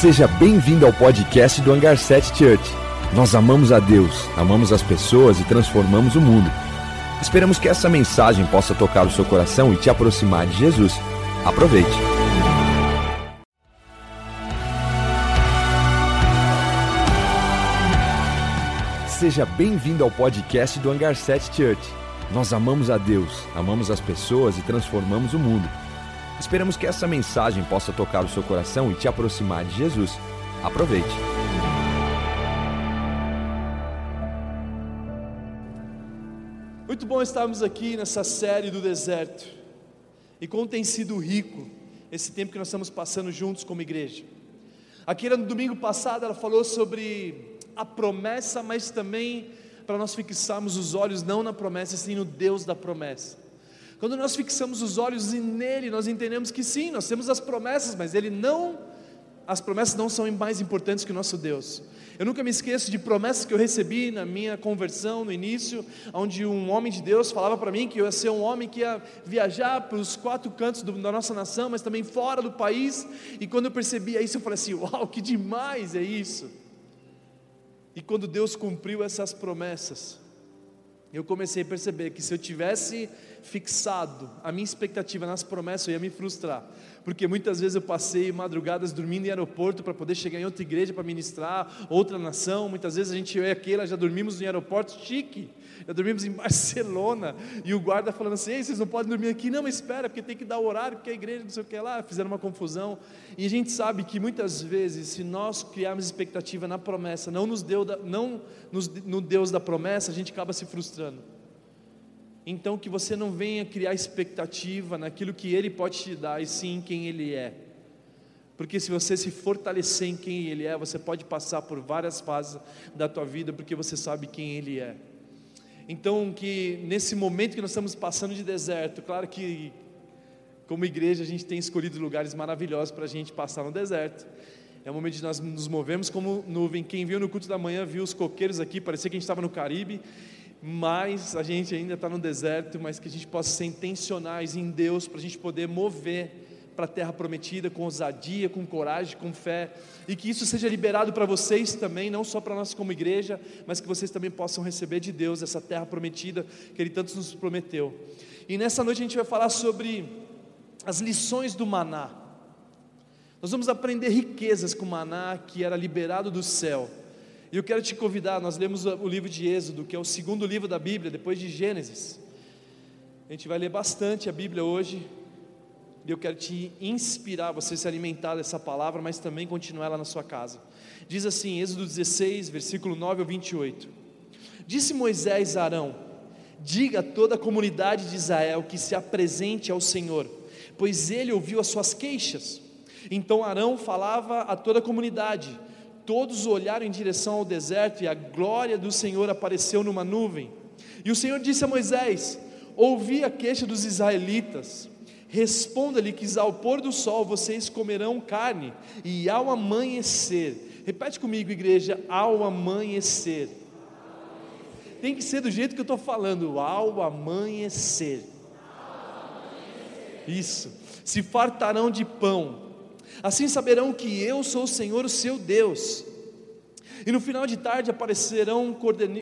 [0.00, 2.62] Seja bem-vindo ao podcast do Hangar 7 Church.
[3.12, 6.48] Nós amamos a Deus, amamos as pessoas e transformamos o mundo.
[7.20, 10.94] Esperamos que essa mensagem possa tocar o seu coração e te aproximar de Jesus.
[11.44, 11.90] Aproveite.
[19.08, 21.82] Seja bem-vindo ao podcast do Hangar 7 Church.
[22.32, 25.68] Nós amamos a Deus, amamos as pessoas e transformamos o mundo.
[26.40, 30.12] Esperamos que essa mensagem possa tocar o seu coração e te aproximar de Jesus.
[30.62, 31.08] Aproveite.
[36.86, 39.46] Muito bom estarmos aqui nessa série do deserto.
[40.40, 41.68] E como tem sido rico
[42.10, 44.24] esse tempo que nós estamos passando juntos como igreja.
[45.04, 49.50] Aqui no domingo passado ela falou sobre a promessa, mas também
[49.86, 53.47] para nós fixarmos os olhos não na promessa, sim no Deus da promessa.
[53.98, 58.14] Quando nós fixamos os olhos nele, nós entendemos que sim, nós temos as promessas, mas
[58.14, 58.78] ele não,
[59.46, 61.82] as promessas não são mais importantes que o nosso Deus.
[62.16, 66.44] Eu nunca me esqueço de promessas que eu recebi na minha conversão no início, onde
[66.44, 69.02] um homem de Deus falava para mim que eu ia ser um homem que ia
[69.24, 73.06] viajar para os quatro cantos do, da nossa nação, mas também fora do país.
[73.40, 76.50] E quando eu percebia isso, eu falei assim: Uau, que demais é isso!
[77.94, 80.18] E quando Deus cumpriu essas promessas,
[81.12, 83.08] eu comecei a perceber que se eu tivesse
[83.42, 86.62] fixado a minha expectativa nas promessas, eu ia me frustrar.
[87.02, 90.92] Porque muitas vezes eu passei madrugadas dormindo em aeroporto para poder chegar em outra igreja
[90.92, 92.68] para ministrar, outra nação.
[92.68, 95.48] Muitas vezes a gente, eu e aquela, já dormimos em aeroporto chique,
[95.86, 97.34] já dormimos em Barcelona.
[97.64, 100.22] E o guarda falando assim: Ei, vocês não podem dormir aqui, não, mas espera, porque
[100.22, 102.02] tem que dar o horário, porque a igreja não sei o que lá.
[102.02, 102.98] Fizeram uma confusão.
[103.36, 107.62] E a gente sabe que muitas vezes, se nós criarmos expectativa na promessa, não nos
[107.62, 111.22] deu, não nos, no Deus da promessa, a gente acaba se frustrando.
[112.50, 116.76] Então que você não venha criar expectativa naquilo que Ele pode te dar, e sim
[116.76, 117.52] em quem Ele é.
[118.56, 122.60] Porque se você se fortalecer em quem Ele é, você pode passar por várias fases
[122.94, 124.96] da tua vida, porque você sabe quem Ele é.
[125.88, 129.72] Então que nesse momento que nós estamos passando de deserto, claro que
[130.66, 134.26] como igreja a gente tem escolhido lugares maravilhosos para a gente passar no deserto.
[134.84, 136.84] É o momento de nós nos movemos como nuvem.
[136.84, 139.40] Quem viu no culto da manhã viu os coqueiros aqui, parecia que a gente estava
[139.40, 140.00] no Caribe
[140.60, 144.70] mas a gente ainda está no deserto, mas que a gente possa ser intencionais em
[144.70, 146.30] Deus para a gente poder mover
[146.78, 149.72] para a terra prometida com ousadia, com coragem, com fé,
[150.06, 153.80] e que isso seja liberado para vocês também, não só para nós como igreja, mas
[153.80, 156.46] que vocês também possam receber de Deus essa terra prometida
[156.76, 157.92] que Ele tanto nos prometeu.
[158.48, 160.08] E nessa noite a gente vai falar sobre
[160.86, 162.12] as lições do maná.
[163.42, 166.88] Nós vamos aprender riquezas com o maná que era liberado do céu.
[167.50, 170.46] E eu quero te convidar, nós lemos o livro de Êxodo, que é o segundo
[170.46, 172.20] livro da Bíblia, depois de Gênesis.
[173.28, 175.04] A gente vai ler bastante a Bíblia hoje.
[176.08, 180.06] E eu quero te inspirar, você se alimentar dessa palavra, mas também continuar ela na
[180.06, 180.58] sua casa.
[181.06, 183.86] Diz assim, Êxodo 16, versículo 9 ao 28.
[184.66, 185.94] Disse Moisés a Arão:
[186.60, 190.26] Diga a toda a comunidade de Israel que se apresente ao Senhor,
[190.78, 192.62] pois ele ouviu as suas queixas.
[193.10, 195.60] Então Arão falava a toda a comunidade
[196.08, 200.50] todos olharam em direção ao deserto e a glória do Senhor apareceu numa nuvem.
[201.04, 202.40] E o Senhor disse a Moisés:
[202.74, 204.88] Ouvi a queixa dos israelitas.
[205.28, 208.72] Responda-lhe que ao pôr do sol vocês comerão carne,
[209.04, 213.50] e ao amanhecer, repete comigo, igreja, ao amanhecer.
[215.00, 218.24] Tem que ser do jeito que eu estou falando, ao amanhecer.
[220.26, 220.72] Isso,
[221.04, 222.68] se fartarão de pão,
[223.22, 226.04] Assim saberão que eu sou o Senhor, o seu Deus.
[227.06, 228.76] E no final de tarde aparecerão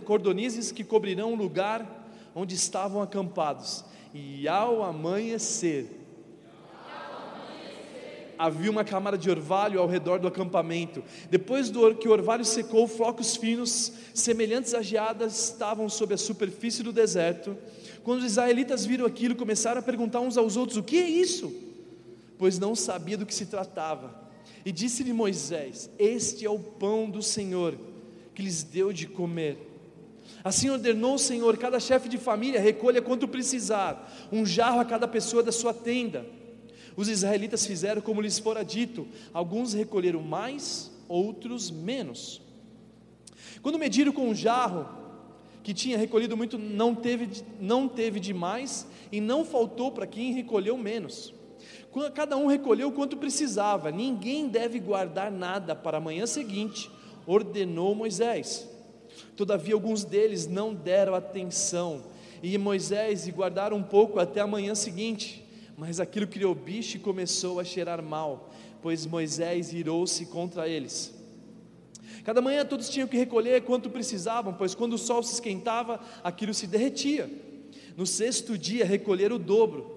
[0.04, 3.84] cordonizes que cobrirão o lugar onde estavam acampados.
[4.16, 5.90] E ao amanhecer,
[8.38, 11.04] havia uma camada de orvalho ao redor do acampamento.
[11.30, 16.82] Depois do que o orvalho secou, flocos finos, semelhantes a geadas, estavam sobre a superfície
[16.82, 17.56] do deserto.
[18.02, 21.66] Quando os israelitas viram aquilo, começaram a perguntar uns aos outros: O que é isso?
[22.38, 24.14] pois não sabia do que se tratava.
[24.64, 27.76] E disse-lhe Moisés: Este é o pão do Senhor,
[28.34, 29.65] que lhes deu de comer.
[30.44, 35.08] Assim ordenou o Senhor: cada chefe de família recolha quanto precisar, um jarro a cada
[35.08, 36.26] pessoa da sua tenda.
[36.96, 42.40] Os israelitas fizeram como lhes fora dito, alguns recolheram mais, outros menos.
[43.60, 44.86] Quando mediram com um jarro,
[45.62, 50.76] que tinha recolhido muito, não teve, não teve demais, e não faltou para quem recolheu
[50.78, 51.34] menos.
[52.14, 56.90] Cada um recolheu quanto precisava, ninguém deve guardar nada para a manhã seguinte,
[57.26, 58.68] ordenou Moisés.
[59.36, 62.04] Todavia, alguns deles não deram atenção,
[62.42, 65.46] e Moisés e guardaram um pouco até a manhã seguinte,
[65.76, 68.50] Mas aquilo criou bicho e começou a cheirar mal,
[68.80, 71.14] pois Moisés irou-se contra eles.
[72.24, 76.54] Cada manhã todos tinham que recolher quanto precisavam, pois quando o sol se esquentava, aquilo
[76.54, 77.30] se derretia.
[77.94, 79.95] No sexto dia, recolher o dobro,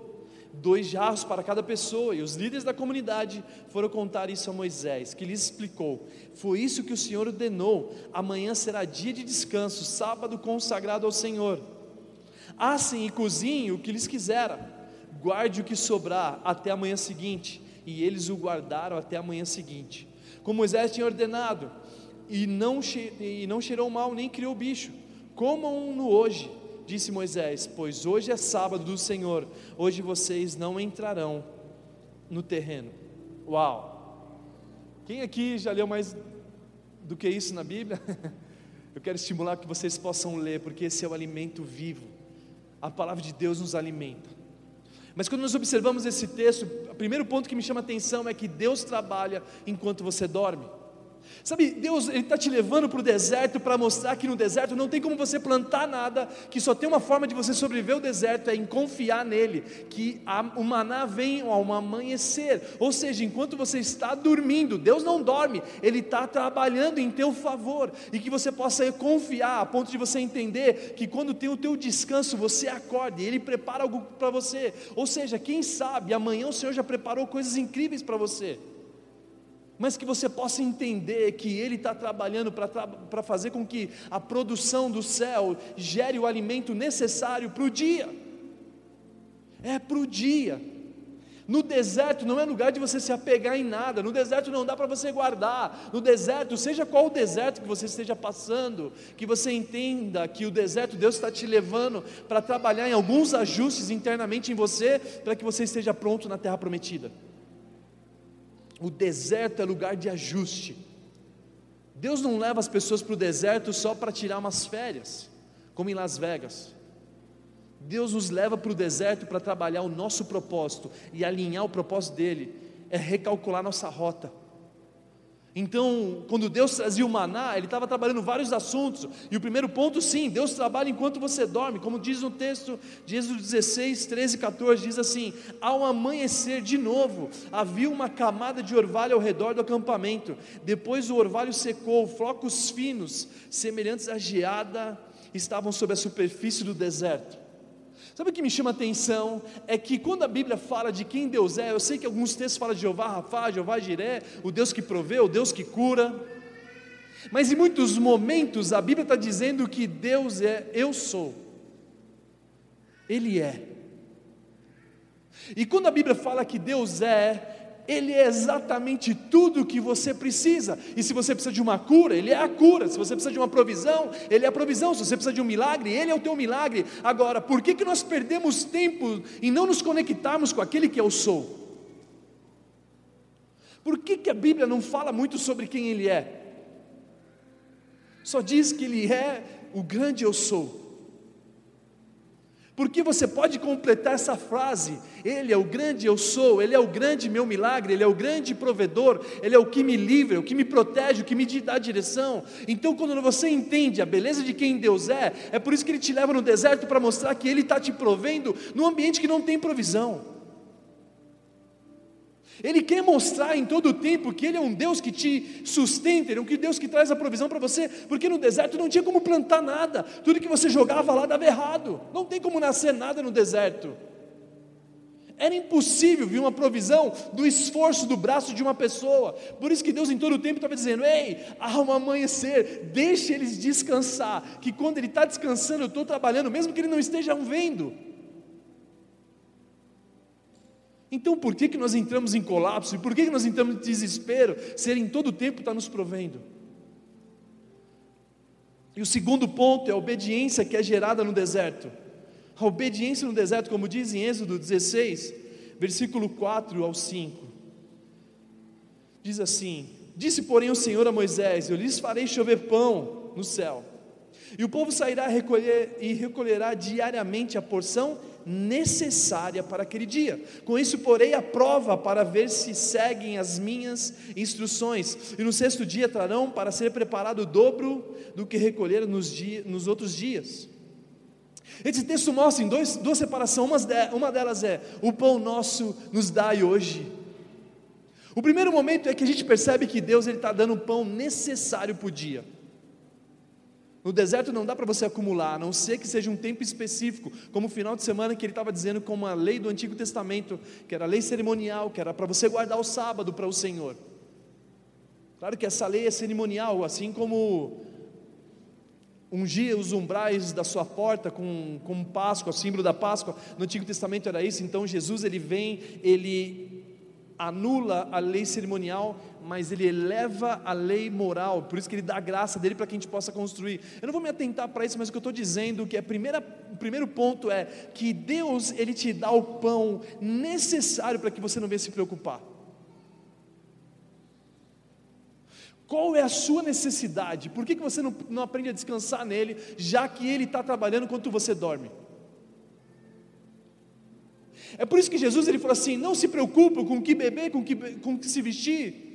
[0.61, 5.13] dois jarros para cada pessoa, e os líderes da comunidade foram contar isso a Moisés,
[5.13, 10.37] que lhes explicou: Foi isso que o Senhor ordenou, amanhã será dia de descanso, sábado
[10.37, 11.59] consagrado ao Senhor.
[12.57, 14.79] Assem e cozinhem o que lhes quiserem
[15.21, 17.61] guarde o que sobrar até a manhã seguinte.
[17.85, 20.07] E eles o guardaram até a manhã seguinte.
[20.43, 21.71] Como Moisés tinha ordenado,
[22.29, 22.79] e não,
[23.19, 24.91] e não cheirou mal, nem criou bicho.
[25.35, 26.51] Comam-no hoje,
[26.89, 29.47] disse Moisés, pois hoje é sábado do Senhor,
[29.77, 31.43] hoje vocês não entrarão
[32.27, 32.89] no terreno.
[33.47, 34.41] Uau!
[35.05, 36.17] Quem aqui já leu mais
[37.03, 38.01] do que isso na Bíblia?
[38.95, 42.07] Eu quero estimular que vocês possam ler, porque esse é o alimento vivo.
[42.81, 44.29] A palavra de Deus nos alimenta.
[45.15, 48.33] Mas quando nós observamos esse texto, o primeiro ponto que me chama a atenção é
[48.33, 50.65] que Deus trabalha enquanto você dorme.
[51.43, 55.01] Sabe, Deus está te levando para o deserto para mostrar que no deserto não tem
[55.01, 58.55] como você plantar nada, que só tem uma forma de você sobreviver o deserto é
[58.55, 62.61] em confiar nele, que a, o maná vem ao amanhecer.
[62.79, 67.91] Ou seja, enquanto você está dormindo, Deus não dorme, Ele está trabalhando em teu favor
[68.11, 71.75] e que você possa confiar a ponto de você entender que quando tem o teu
[71.75, 74.73] descanso você acorda e Ele prepara algo para você.
[74.95, 78.59] Ou seja, quem sabe amanhã o Senhor já preparou coisas incríveis para você
[79.79, 84.91] mas que você possa entender que Ele está trabalhando para fazer com que a produção
[84.91, 88.09] do céu gere o alimento necessário para o dia.
[89.63, 90.61] É para o dia.
[91.47, 94.77] No deserto não é lugar de você se apegar em nada, no deserto não dá
[94.77, 99.51] para você guardar, no deserto, seja qual o deserto que você esteja passando, que você
[99.51, 104.55] entenda que o deserto Deus está te levando para trabalhar em alguns ajustes internamente em
[104.55, 107.11] você, para que você esteja pronto na terra prometida.
[108.79, 110.75] O deserto é lugar de ajuste.
[111.95, 115.29] Deus não leva as pessoas para o deserto só para tirar umas férias,
[115.75, 116.73] como em Las Vegas.
[117.81, 122.15] Deus nos leva para o deserto para trabalhar o nosso propósito e alinhar o propósito
[122.15, 122.55] dele,
[122.89, 124.31] é recalcular nossa rota.
[125.55, 129.07] Então, quando Deus trazia o maná, Ele estava trabalhando vários assuntos.
[129.31, 133.15] E o primeiro ponto, sim, Deus trabalha enquanto você dorme, como diz no texto de
[133.15, 138.75] Êxodo 16, 13 e 14: diz assim: Ao amanhecer de novo, havia uma camada de
[138.75, 140.37] orvalho ao redor do acampamento.
[140.63, 144.99] Depois o orvalho secou, flocos finos, semelhantes à geada,
[145.33, 147.48] estavam sobre a superfície do deserto.
[148.19, 149.41] Sabe o que me chama a atenção?
[149.65, 152.57] É que quando a Bíblia fala de quem Deus é, eu sei que alguns textos
[152.57, 156.13] falam de Jeová Rafá, Jeová Jiré, o Deus que provê, o Deus que cura.
[157.31, 161.33] Mas em muitos momentos a Bíblia está dizendo que Deus é eu sou.
[163.07, 163.63] Ele é.
[165.55, 167.58] E quando a Bíblia fala que Deus é,
[167.89, 170.77] ele é exatamente tudo o que você precisa.
[170.95, 172.87] E se você precisa de uma cura, Ele é a cura.
[172.87, 174.93] Se você precisa de uma provisão, Ele é a provisão.
[174.93, 176.85] Se você precisa de um milagre, Ele é o teu milagre.
[177.03, 181.09] Agora, por que, que nós perdemos tempo em não nos conectarmos com aquele que eu
[181.09, 181.67] sou?
[183.83, 186.43] Por que, que a Bíblia não fala muito sobre quem Ele é?
[188.23, 189.43] Só diz que Ele é
[189.73, 190.88] o grande eu sou.
[192.79, 196.87] Porque você pode completar essa frase: Ele é o grande eu sou, Ele é o
[196.87, 200.43] grande meu milagre, Ele é o grande provedor, Ele é o que me livra, o
[200.43, 202.41] que me protege, o que me dá direção.
[202.69, 205.99] Então, quando você entende a beleza de quem Deus é, é por isso que Ele
[205.99, 209.41] te leva no deserto para mostrar que Ele está te provendo num ambiente que não
[209.41, 210.38] tem provisão.
[212.63, 216.31] Ele quer mostrar em todo o tempo que Ele é um Deus que te sustenta,
[216.31, 219.03] Ele é um Deus que traz a provisão para você, porque no deserto não tinha
[219.03, 223.21] como plantar nada, tudo que você jogava lá dava errado, não tem como nascer nada
[223.21, 223.95] no deserto.
[225.39, 229.93] Era impossível vir uma provisão do esforço do braço de uma pessoa, por isso que
[229.93, 234.73] Deus em todo o tempo estava dizendo: Ei, há um amanhecer, deixe eles descansar, que
[234.73, 237.93] quando Ele está descansando, eu estou trabalhando, mesmo que Ele não esteja vendo.
[241.11, 242.95] Então por que, que nós entramos em colapso?
[242.95, 244.55] E por que, que nós entramos em desespero?
[244.77, 246.41] Se Ele em todo o tempo está nos provendo.
[248.95, 251.91] E o segundo ponto é a obediência que é gerada no deserto.
[252.55, 255.33] A obediência no deserto, como diz em Êxodo 16,
[255.79, 257.47] versículo 4 ao 5.
[259.23, 263.85] Diz assim: Disse, porém, o Senhor a Moisés: Eu lhes farei chover pão no céu,
[264.57, 268.19] e o povo sairá recolher e recolherá diariamente a porção
[268.49, 270.43] necessária para aquele dia.
[270.65, 275.35] Com isso, porei a prova para ver se seguem as minhas instruções.
[275.37, 278.03] E no sexto dia trarão para ser preparado o dobro
[278.35, 280.67] do que recolheram nos, dia, nos outros dias.
[281.85, 286.63] Esse texto mostra em dois, duas separações, uma delas é: o pão nosso nos dai
[286.63, 287.09] hoje.
[288.35, 291.95] O primeiro momento é que a gente percebe que Deus está dando o pão necessário
[291.95, 292.43] para o dia.
[294.03, 297.31] No deserto não dá para você acumular, a não ser que seja um tempo específico,
[297.51, 300.59] como o final de semana que ele estava dizendo como a lei do Antigo Testamento,
[300.87, 303.95] que era a lei cerimonial, que era para você guardar o sábado para o Senhor.
[305.37, 307.85] Claro que essa lei é cerimonial, assim como
[309.31, 314.27] ungir os umbrais da sua porta com, com Páscoa, símbolo da Páscoa, no Antigo Testamento
[314.27, 316.83] era isso, então Jesus ele vem, ele
[317.37, 322.17] anula a lei cerimonial, mas ele eleva a lei moral, por isso que ele dá
[322.17, 323.81] a graça dele para que a gente possa construir.
[323.99, 326.03] Eu não vou me atentar para isso, mas o que eu estou dizendo que a
[326.03, 326.37] primeira,
[326.71, 331.59] o primeiro ponto é que Deus ele te dá o pão necessário para que você
[331.59, 332.39] não venha se preocupar.
[335.87, 337.49] Qual é a sua necessidade?
[337.49, 341.05] Por que, que você não, não aprende a descansar nele, já que ele está trabalhando
[341.05, 341.89] enquanto você dorme?
[344.77, 347.49] É por isso que Jesus ele falou assim: não se preocupe com o que beber,
[347.49, 349.08] com o que, com o que se vestir.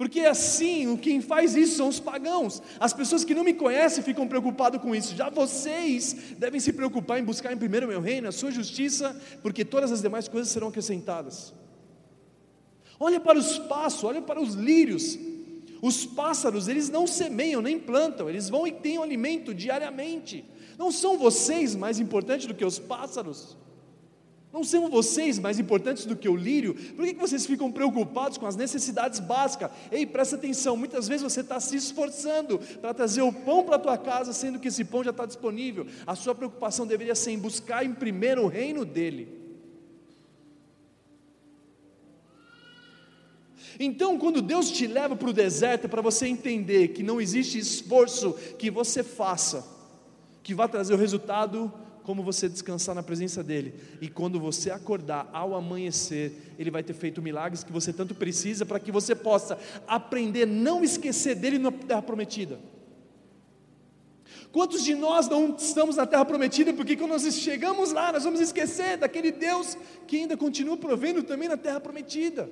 [0.00, 2.62] Porque assim, quem faz isso são os pagãos.
[2.80, 5.14] As pessoas que não me conhecem ficam preocupadas com isso.
[5.14, 9.14] Já vocês devem se preocupar em buscar em primeiro o meu reino, a sua justiça,
[9.42, 11.52] porque todas as demais coisas serão acrescentadas.
[12.98, 15.18] Olha para os passos, olha para os lírios.
[15.82, 20.46] Os pássaros, eles não semeiam nem plantam, eles vão e têm alimento diariamente.
[20.78, 23.54] Não são vocês mais importantes do que os pássaros?
[24.52, 26.74] Não são vocês mais importantes do que o lírio?
[26.74, 29.70] Por que, vocês ficam preocupados com as necessidades básicas?
[29.92, 33.78] Ei, presta atenção, muitas vezes você está se esforçando para trazer o pão para a
[33.78, 35.86] tua casa, sendo que esse pão já está disponível.
[36.04, 39.38] A sua preocupação deveria ser em buscar em primeiro o reino dele.
[43.78, 47.56] Então, quando Deus te leva para o deserto, é para você entender que não existe
[47.56, 49.78] esforço que você faça
[50.42, 51.72] que vá trazer o resultado
[52.04, 53.74] como você descansar na presença dEle.
[54.00, 58.66] E quando você acordar ao amanhecer, Ele vai ter feito milagres que você tanto precisa
[58.66, 62.58] para que você possa aprender não esquecer dEle na terra prometida.
[64.52, 68.40] Quantos de nós não estamos na terra prometida porque quando nós chegamos lá, nós vamos
[68.40, 69.76] esquecer daquele Deus
[70.06, 72.50] que ainda continua provendo também na terra prometida?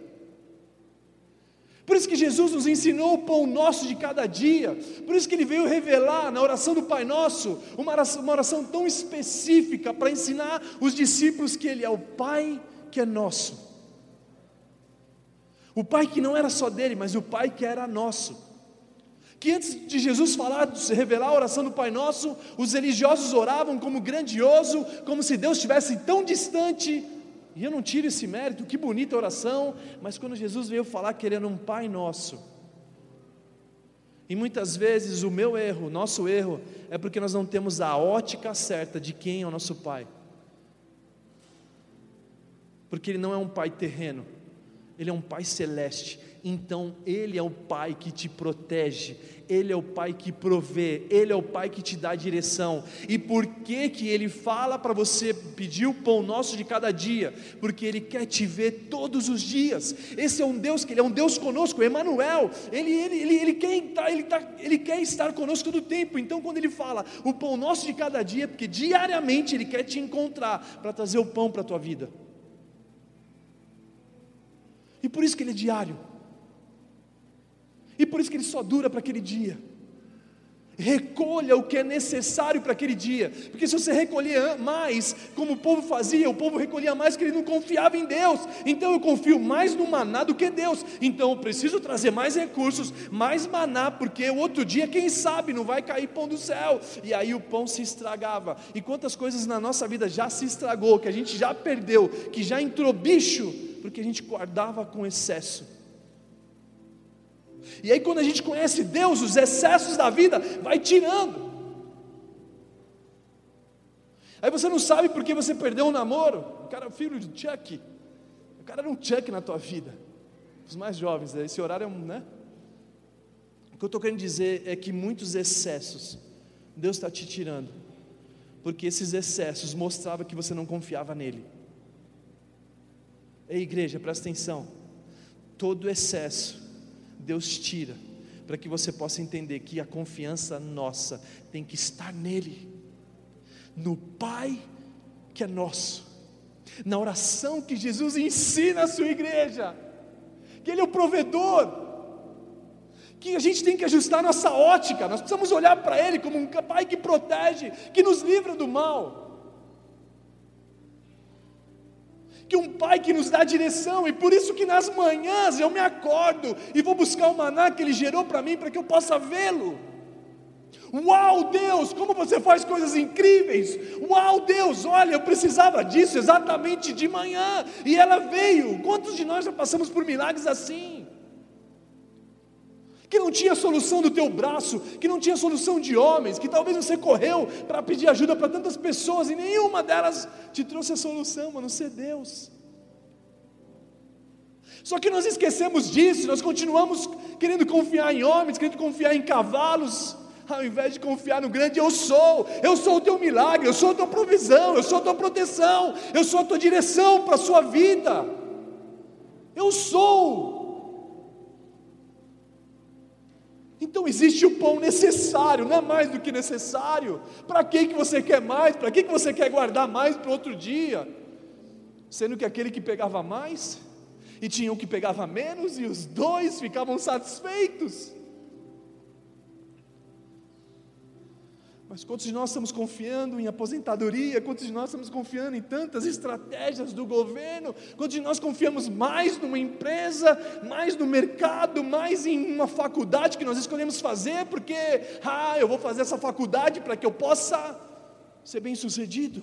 [1.88, 4.78] Por isso que Jesus nos ensinou o pão nosso de cada dia.
[5.06, 8.62] Por isso que ele veio revelar na oração do Pai Nosso uma oração, uma oração
[8.62, 13.66] tão específica para ensinar os discípulos que ele é o Pai que é nosso.
[15.74, 18.36] O Pai que não era só dele, mas o Pai que era nosso.
[19.40, 23.98] Que antes de Jesus falar, revelar a oração do Pai Nosso, os religiosos oravam como
[23.98, 27.02] grandioso, como se Deus estivesse tão distante
[27.58, 31.48] e eu não tiro esse mérito, que bonita oração, mas quando Jesus veio falar querendo
[31.48, 32.38] um Pai Nosso,
[34.28, 38.54] e muitas vezes o meu erro, nosso erro, é porque nós não temos a ótica
[38.54, 40.06] certa de quem é o nosso Pai.
[42.88, 44.24] Porque Ele não é um Pai terreno,
[44.96, 49.16] Ele é um Pai celeste, então Ele é o Pai que te protege,
[49.48, 52.82] Ele é o Pai que provê, Ele é o Pai que te dá direção.
[53.06, 57.34] E por que que Ele fala para você pedir o pão nosso de cada dia?
[57.60, 59.94] Porque Ele quer te ver todos os dias.
[60.16, 62.50] Esse é um Deus que Ele é um Deus conosco, Emmanuel.
[62.72, 66.18] Ele, ele, ele, ele, quer estar, ele, tá, ele quer estar conosco todo o tempo.
[66.18, 69.82] Então quando Ele fala o pão nosso de cada dia, é porque diariamente Ele quer
[69.82, 72.08] te encontrar para trazer o pão para a tua vida.
[75.02, 76.07] E por isso que Ele é diário.
[77.98, 79.58] E por isso que ele só dura para aquele dia.
[80.80, 85.56] Recolha o que é necessário para aquele dia, porque se você recolher mais, como o
[85.56, 88.38] povo fazia, o povo recolhia mais porque ele não confiava em Deus.
[88.64, 90.86] Então eu confio mais no maná do que Deus.
[91.02, 95.64] Então eu preciso trazer mais recursos, mais maná, porque o outro dia, quem sabe, não
[95.64, 96.80] vai cair pão do céu.
[97.02, 98.56] E aí o pão se estragava.
[98.72, 102.44] E quantas coisas na nossa vida já se estragou, que a gente já perdeu, que
[102.44, 103.52] já entrou bicho,
[103.82, 105.77] porque a gente guardava com excesso.
[107.82, 111.48] E aí, quando a gente conhece Deus, os excessos da vida vai tirando.
[114.40, 116.40] Aí você não sabe porque você perdeu um namoro.
[116.64, 117.80] O cara é filho de Chuck.
[118.60, 119.94] O cara era um Chuck na tua vida.
[120.66, 122.22] Os mais jovens, esse horário é um, né?
[123.72, 126.18] O que eu estou querendo dizer é que muitos excessos
[126.78, 127.72] Deus está te tirando,
[128.62, 131.44] porque esses excessos mostravam que você não confiava nele.
[133.48, 134.68] Ei, igreja, presta atenção.
[135.56, 136.67] Todo excesso
[137.18, 137.94] Deus tira,
[138.46, 141.22] para que você possa entender que a confiança nossa
[141.52, 142.68] tem que estar nele,
[143.76, 144.60] no Pai
[145.34, 146.06] que é nosso,
[146.84, 149.74] na oração que Jesus ensina a sua igreja,
[150.64, 151.86] que Ele é o provedor,
[153.20, 156.46] que a gente tem que ajustar nossa ótica, nós precisamos olhar para Ele como um
[156.46, 159.27] Pai que protege, que nos livra do mal.
[162.48, 165.78] Que um pai que nos dá direção, e por isso que nas manhãs eu me
[165.78, 169.18] acordo e vou buscar o maná que ele gerou para mim, para que eu possa
[169.18, 169.78] vê-lo.
[170.92, 173.78] Uau, Deus, como você faz coisas incríveis!
[174.08, 178.78] Uau, Deus, olha, eu precisava disso exatamente de manhã, e ela veio.
[178.80, 180.97] Quantos de nós já passamos por milagres assim?
[183.08, 186.76] Que não tinha solução do teu braço, que não tinha solução de homens, que talvez
[186.76, 191.56] você correu para pedir ajuda para tantas pessoas e nenhuma delas te trouxe a solução,
[191.56, 192.50] a não ser Deus.
[194.84, 200.16] Só que nós esquecemos disso, nós continuamos querendo confiar em homens, querendo confiar em cavalos,
[200.48, 203.90] ao invés de confiar no grande eu sou, eu sou o teu milagre, eu sou
[203.90, 207.38] a tua provisão, eu sou a tua proteção, eu sou a tua direção para a
[207.38, 208.26] sua vida.
[209.54, 210.57] Eu sou.
[213.80, 217.20] Então existe o pão necessário, não é mais do que necessário.
[217.46, 218.74] Para que que você quer mais?
[218.74, 221.08] Para que que você quer guardar mais para outro dia?
[222.10, 223.78] Sendo que aquele que pegava mais
[224.40, 228.12] e tinha o que pegava menos e os dois ficavam satisfeitos.
[231.88, 234.42] Mas quantos de nós estamos confiando em aposentadoria?
[234.42, 237.74] Quantos de nós estamos confiando em tantas estratégias do governo?
[237.96, 243.44] Quantos de nós confiamos mais numa empresa, mais no mercado, mais em uma faculdade que
[243.44, 244.74] nós escolhemos fazer, porque,
[245.24, 247.80] ah, eu vou fazer essa faculdade para que eu possa
[248.44, 249.42] ser bem sucedido?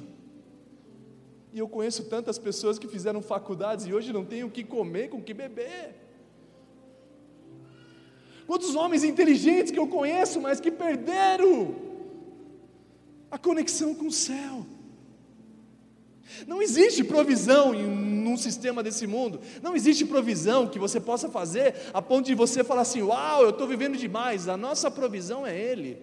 [1.51, 5.09] E eu conheço tantas pessoas que fizeram faculdades e hoje não têm o que comer,
[5.09, 5.95] com o que beber.
[8.45, 11.84] Quantos homens inteligentes que eu conheço, mas que perderam
[13.35, 14.65] a conexão com o céu.
[16.47, 19.41] Não existe provisão em um sistema desse mundo.
[19.61, 23.49] Não existe provisão que você possa fazer a ponto de você falar assim: Uau, eu
[23.49, 24.47] estou vivendo demais.
[24.47, 26.01] A nossa provisão é Ele.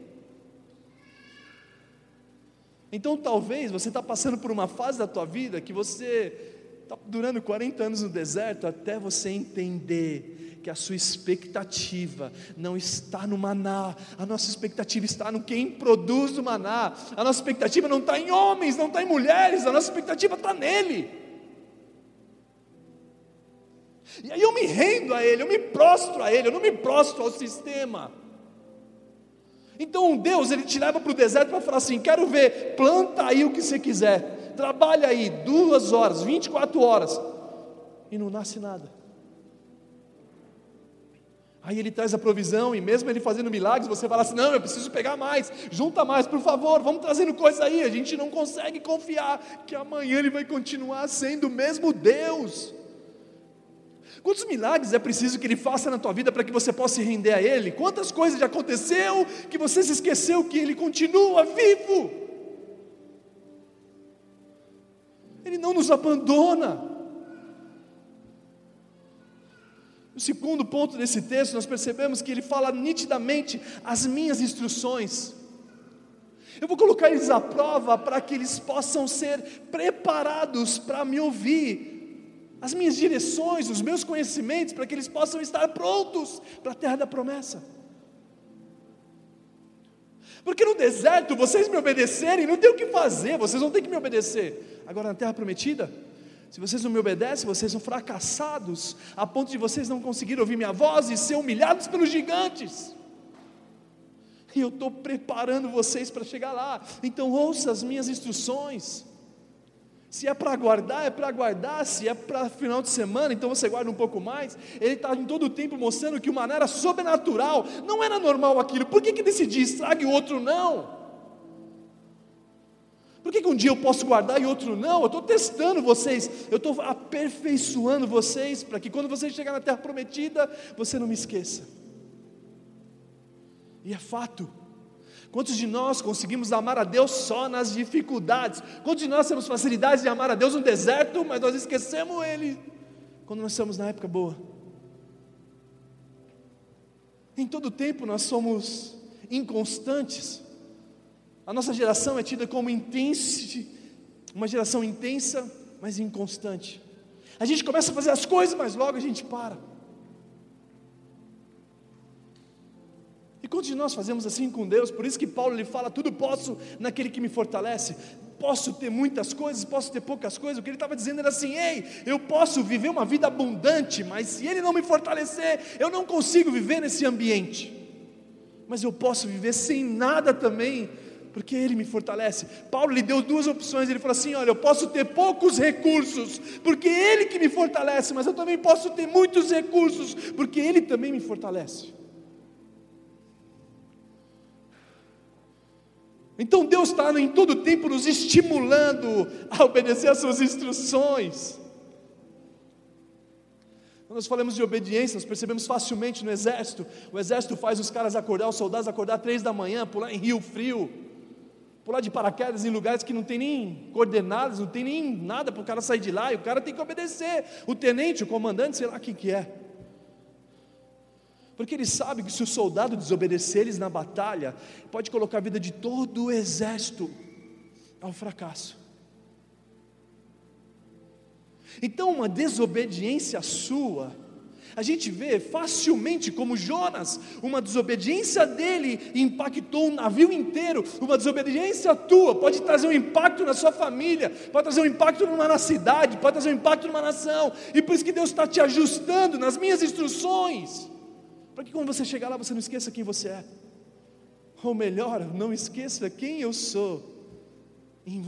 [2.92, 6.51] Então talvez você está passando por uma fase da tua vida que você
[6.92, 13.26] está durando 40 anos no deserto até você entender que a sua expectativa não está
[13.26, 17.98] no maná, a nossa expectativa está no quem produz o maná, a nossa expectativa não
[17.98, 21.10] está em homens, não está em mulheres, a nossa expectativa está nele.
[24.22, 26.70] E aí eu me rendo a Ele, eu me prostro a Ele, eu não me
[26.70, 28.12] prostro ao sistema.
[29.78, 33.44] Então Deus, Ele te leva para o deserto para falar assim: quero ver, planta aí
[33.44, 37.20] o que você quiser, trabalha aí duas horas, 24 horas,
[38.10, 38.90] e não nasce nada.
[41.64, 44.60] Aí ele traz a provisão, e mesmo ele fazendo milagres, você fala assim: não, eu
[44.60, 47.82] preciso pegar mais, junta mais, por favor, vamos trazendo coisa aí.
[47.82, 52.74] A gente não consegue confiar que amanhã ele vai continuar sendo o mesmo Deus.
[54.22, 57.02] Quantos milagres é preciso que ele faça na tua vida para que você possa se
[57.02, 57.70] render a ele?
[57.70, 62.21] Quantas coisas já aconteceu que você se esqueceu que ele continua vivo?
[65.44, 66.90] Ele não nos abandona.
[70.14, 75.34] O segundo ponto desse texto, nós percebemos que ele fala nitidamente as minhas instruções.
[76.60, 81.90] Eu vou colocar eles à prova para que eles possam ser preparados para me ouvir.
[82.60, 86.96] As minhas direções, os meus conhecimentos, para que eles possam estar prontos para a terra
[86.96, 87.81] da promessa.
[90.44, 93.88] Porque no deserto vocês me obedecerem, não tem o que fazer, vocês vão ter que
[93.88, 94.82] me obedecer.
[94.86, 95.90] Agora na terra prometida,
[96.50, 100.56] se vocês não me obedecem, vocês são fracassados, a ponto de vocês não conseguirem ouvir
[100.56, 102.94] minha voz e ser humilhados pelos gigantes.
[104.54, 106.82] E eu estou preparando vocês para chegar lá.
[107.02, 109.04] Então ouça as minhas instruções.
[110.12, 111.86] Se é para guardar, é para guardar.
[111.86, 114.58] Se é para final de semana, então você guarda um pouco mais.
[114.78, 117.64] Ele está em todo o tempo mostrando que uma era sobrenatural.
[117.86, 118.84] Não era normal aquilo.
[118.84, 121.00] Por que, que decidir estrague e o outro não?
[123.22, 125.00] Por que, que um dia eu posso guardar e outro não?
[125.00, 129.78] Eu estou testando vocês, eu estou aperfeiçoando vocês, para que quando vocês chegarem na terra
[129.78, 131.66] prometida, você não me esqueça.
[133.82, 134.61] E é fato.
[135.32, 138.62] Quantos de nós conseguimos amar a Deus só nas dificuldades?
[138.84, 142.60] Quantos de nós temos facilidade de amar a Deus no deserto, mas nós esquecemos Ele
[143.24, 144.36] quando nós estamos na época boa?
[147.34, 148.94] Em todo tempo nós somos
[149.30, 150.42] inconstantes.
[151.46, 153.58] A nossa geração é tida como intensa,
[154.34, 156.78] uma geração intensa, mas inconstante.
[157.40, 159.58] A gente começa a fazer as coisas, mas logo a gente para.
[163.52, 164.90] Quantos de nós fazemos assim com Deus?
[164.90, 167.94] Por isso que Paulo lhe fala: tudo posso naquele que me fortalece.
[168.40, 170.58] Posso ter muitas coisas, posso ter poucas coisas.
[170.58, 174.28] O que ele estava dizendo era assim: ei, eu posso viver uma vida abundante, mas
[174.28, 177.70] se ele não me fortalecer, eu não consigo viver nesse ambiente.
[178.66, 180.88] Mas eu posso viver sem nada também,
[181.30, 182.46] porque Ele me fortalece.
[182.70, 183.90] Paulo lhe deu duas opções.
[183.90, 188.26] Ele falou assim: Olha, eu posso ter poucos recursos, porque Ele que me fortalece, mas
[188.26, 192.00] eu também posso ter muitos recursos, porque Ele também me fortalece.
[196.42, 201.56] Então Deus está em todo tempo nos estimulando a obedecer às suas instruções.
[204.08, 206.84] Quando nós falamos de obediência, nós percebemos facilmente no exército.
[207.12, 210.40] O exército faz os caras acordar, os soldados acordar três da manhã, pular em rio
[210.40, 210.90] frio,
[211.84, 215.62] pular de paraquedas em lugares que não tem nem coordenadas, não tem nem nada para
[215.62, 217.44] o cara sair de lá, e o cara tem que obedecer.
[217.68, 219.48] O tenente, o comandante, sei lá quem que é.
[221.56, 224.54] Porque ele sabe que se o soldado desobedecer eles na batalha,
[224.90, 227.10] pode colocar a vida de todo o exército
[228.00, 228.80] ao fracasso.
[231.80, 234.14] Então, uma desobediência sua,
[234.74, 241.94] a gente vê facilmente como Jonas, uma desobediência dele impactou um navio inteiro, uma desobediência
[241.94, 246.34] tua pode trazer um impacto na sua família, pode trazer um impacto numa cidade, pode
[246.34, 249.82] trazer um impacto numa nação, e por isso que Deus está te ajustando nas minhas
[249.82, 250.90] instruções,
[251.54, 253.44] para que quando você chegar lá você não esqueça quem você é,
[254.62, 257.10] ou melhor, não esqueça quem eu sou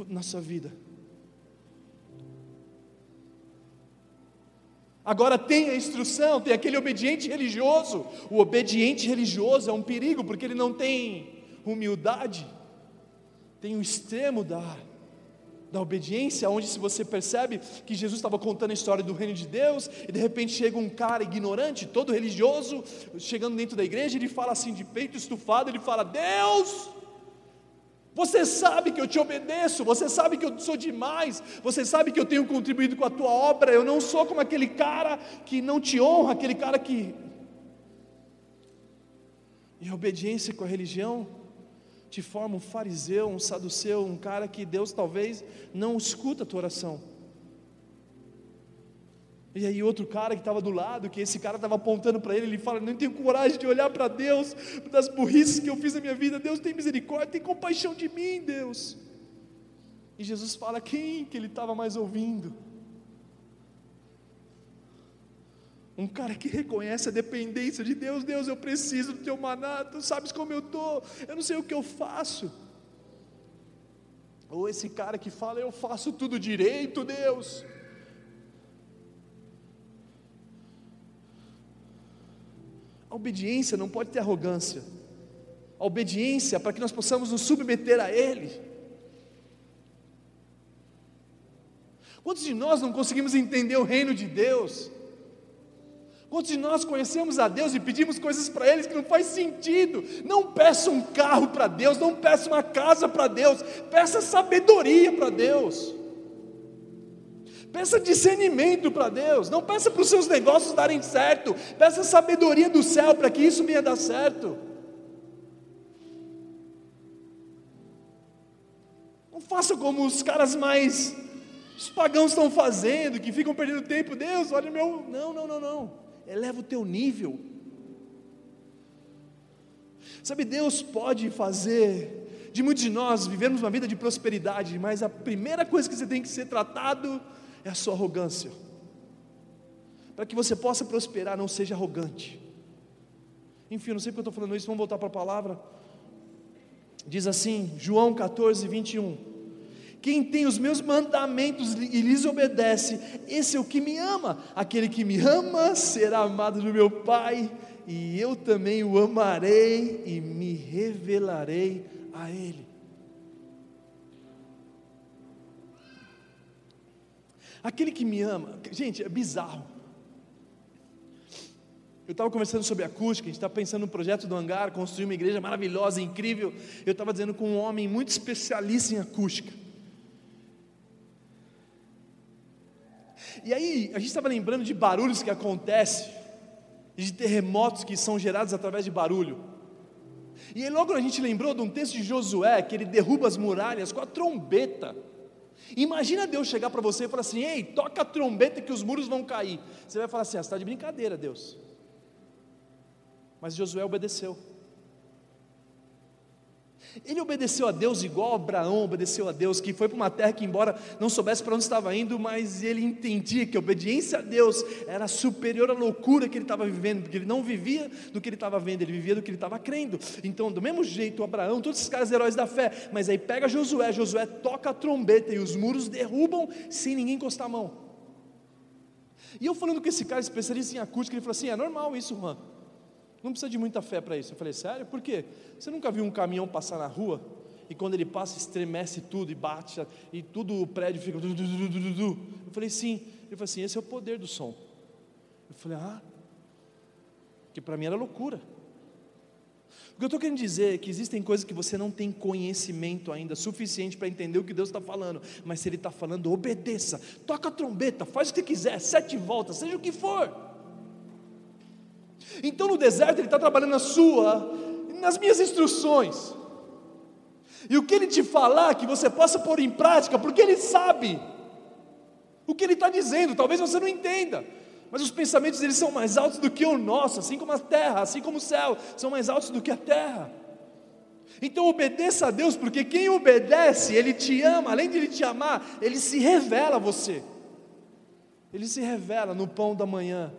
[0.08, 0.72] na sua vida.
[5.04, 8.06] Agora tem a instrução, tem aquele obediente religioso.
[8.30, 12.46] O obediente religioso é um perigo, porque ele não tem humildade,
[13.60, 14.76] tem o extremo da,
[15.74, 19.44] da obediência, onde se você percebe que Jesus estava contando a história do reino de
[19.44, 22.84] Deus, e de repente chega um cara ignorante, todo religioso,
[23.18, 26.88] chegando dentro da igreja, ele fala assim de peito estufado, ele fala: Deus,
[28.14, 32.20] você sabe que eu te obedeço, você sabe que eu sou demais, você sabe que
[32.20, 35.80] eu tenho contribuído com a tua obra, eu não sou como aquele cara que não
[35.80, 37.12] te honra, aquele cara que.
[39.80, 41.26] E a obediência com a religião
[42.14, 45.42] te forma um fariseu, um saduceu, um cara que Deus talvez
[45.74, 47.00] não escuta a tua oração.
[49.52, 52.46] E aí outro cara que estava do lado, que esse cara estava apontando para ele,
[52.46, 54.54] ele fala: "Não tenho coragem de olhar para Deus
[54.92, 56.38] das burrices que eu fiz na minha vida.
[56.38, 58.96] Deus tem misericórdia, tem compaixão de mim, Deus."
[60.16, 62.54] E Jesus fala quem que ele estava mais ouvindo?
[65.96, 70.02] Um cara que reconhece a dependência de Deus, Deus, eu preciso do teu maná, tu
[70.02, 72.52] sabes como eu estou, eu não sei o que eu faço.
[74.50, 77.64] Ou esse cara que fala, eu faço tudo direito, Deus.
[83.08, 84.82] A obediência não pode ter arrogância.
[85.78, 88.50] A obediência é para que nós possamos nos submeter a Ele.
[92.24, 94.90] Quantos de nós não conseguimos entender o reino de Deus?
[96.34, 100.02] Quantos de nós conhecemos a Deus e pedimos coisas para Ele que não faz sentido?
[100.24, 105.30] Não peça um carro para Deus, não peça uma casa para Deus, peça sabedoria para
[105.30, 105.94] Deus.
[107.72, 112.82] Peça discernimento para Deus, não peça para os seus negócios darem certo, peça sabedoria do
[112.82, 114.58] céu para que isso venha dar certo.
[119.30, 121.14] Não faça como os caras mais,
[121.78, 124.16] os pagãos estão fazendo, que ficam perdendo tempo.
[124.16, 125.06] Deus, olha meu.
[125.08, 126.03] Não, não, não, não.
[126.26, 127.38] Eleva o teu nível.
[130.22, 135.08] Sabe, Deus pode fazer de muitos de nós vivermos uma vida de prosperidade, mas a
[135.08, 137.20] primeira coisa que você tem que ser tratado
[137.64, 138.52] é a sua arrogância.
[140.14, 142.40] Para que você possa prosperar, não seja arrogante.
[143.70, 145.60] Enfim, não sei porque eu estou falando isso, vamos voltar para a palavra.
[147.06, 149.33] Diz assim, João 14, 21.
[150.04, 154.38] Quem tem os meus mandamentos e lhes obedece, esse é o que me ama.
[154.54, 157.50] Aquele que me ama será amado do meu Pai,
[157.86, 162.66] e eu também o amarei e me revelarei a Ele.
[167.62, 169.64] Aquele que me ama, gente, é bizarro.
[172.06, 175.14] Eu estava conversando sobre acústica, a gente está pensando no projeto do hangar, construir uma
[175.14, 176.52] igreja maravilhosa, incrível.
[176.84, 179.63] Eu estava dizendo com um homem muito especialista em acústica.
[183.44, 186.10] E aí, a gente estava lembrando de barulhos que acontecem,
[186.96, 189.44] de terremotos que são gerados através de barulho.
[190.54, 193.36] E aí, logo a gente lembrou de um texto de Josué, que ele derruba as
[193.36, 194.96] muralhas com a trombeta.
[195.76, 199.08] Imagina Deus chegar para você e falar assim: ei, toca a trombeta que os muros
[199.08, 199.60] vão cair.
[199.86, 201.58] Você vai falar assim: ah, você está de brincadeira, Deus.
[203.40, 204.38] Mas Josué obedeceu.
[207.04, 210.44] Ele obedeceu a Deus igual Abraão obedeceu a Deus, que foi para uma terra que,
[210.44, 214.64] embora não soubesse para onde estava indo, mas ele entendia que a obediência a Deus
[214.86, 218.36] era superior à loucura que ele estava vivendo, porque ele não vivia do que ele
[218.36, 219.98] estava vendo, ele vivia do que ele estava crendo.
[220.22, 223.92] Então, do mesmo jeito, Abraão, todos esses caras heróis da fé, mas aí pega Josué,
[223.92, 227.84] Josué toca a trombeta e os muros derrubam sem ninguém encostar a mão.
[229.40, 232.16] E eu falando com esse cara especialista em acústica, ele falou assim: é normal isso,
[232.16, 232.36] Juan.
[233.24, 234.34] Não precisa de muita fé para isso.
[234.34, 234.84] Eu falei, sério?
[234.84, 235.24] Por quê?
[235.58, 237.22] Você nunca viu um caminhão passar na rua
[237.70, 239.80] e quando ele passa estremece tudo e bate
[240.12, 241.16] e tudo o prédio fica.
[241.16, 243.00] Eu falei, sim.
[243.22, 244.54] Ele falou assim: esse é o poder do som.
[245.48, 246.02] Eu falei, ah,
[247.54, 248.38] que para mim era loucura.
[249.94, 253.10] O que eu estou querendo dizer é que existem coisas que você não tem conhecimento
[253.10, 257.00] ainda suficiente para entender o que Deus está falando, mas se Ele está falando, obedeça,
[257.24, 260.53] toca a trombeta, faz o que quiser, sete voltas, seja o que for.
[262.42, 264.52] Então no deserto ele está trabalhando na sua,
[265.00, 266.34] nas minhas instruções.
[267.68, 271.20] E o que ele te falar, que você possa pôr em prática, porque ele sabe
[272.46, 274.44] o que ele está dizendo, talvez você não entenda,
[274.90, 278.02] mas os pensamentos dele são mais altos do que o nosso, assim como a terra,
[278.02, 280.30] assim como o céu, são mais altos do que a terra.
[281.40, 285.78] Então obedeça a Deus, porque quem obedece, Ele te ama, além de Ele te amar,
[285.80, 287.22] Ele se revela a você.
[288.52, 290.32] Ele se revela no pão da manhã,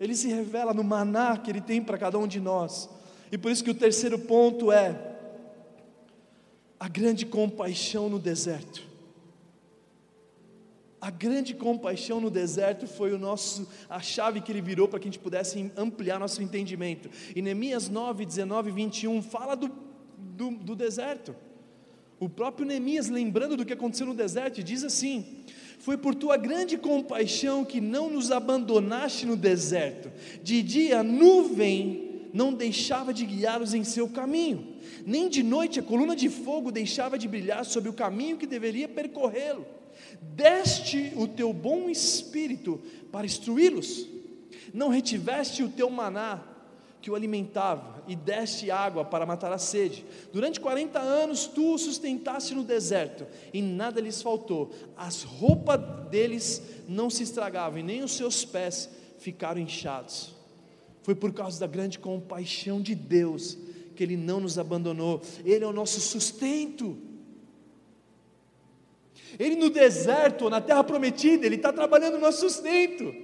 [0.00, 2.88] ele se revela no maná que ele tem para cada um de nós.
[3.30, 5.14] E por isso que o terceiro ponto é
[6.78, 8.84] a grande compaixão no deserto.
[11.00, 15.06] A grande compaixão no deserto foi o nosso a chave que ele virou para que
[15.06, 17.08] a gente pudesse ampliar nosso entendimento.
[17.34, 19.70] E Neemias 9, 19 e 21 fala do,
[20.16, 21.34] do, do deserto.
[22.18, 25.44] O próprio Neemias, lembrando do que aconteceu no deserto, diz assim:
[25.86, 30.10] foi por tua grande compaixão que não nos abandonaste no deserto.
[30.42, 34.66] De dia a nuvem não deixava de guiá-los em seu caminho,
[35.06, 38.88] nem de noite a coluna de fogo deixava de brilhar sobre o caminho que deveria
[38.88, 39.64] percorrê-lo.
[40.20, 44.08] Deste o teu bom espírito para instruí-los,
[44.74, 46.55] não retiveste o teu maná
[47.06, 50.04] que o alimentava e deste água para matar a sede.
[50.32, 54.72] Durante 40 anos tu o sustentaste no deserto e nada lhes faltou.
[54.96, 55.78] As roupas
[56.10, 58.90] deles não se estragavam e nem os seus pés
[59.20, 60.34] ficaram inchados.
[61.04, 63.56] Foi por causa da grande compaixão de Deus
[63.94, 65.22] que Ele não nos abandonou.
[65.44, 66.98] Ele é o nosso sustento.
[69.38, 73.14] Ele no deserto, na terra prometida, Ele está trabalhando o nosso sustento.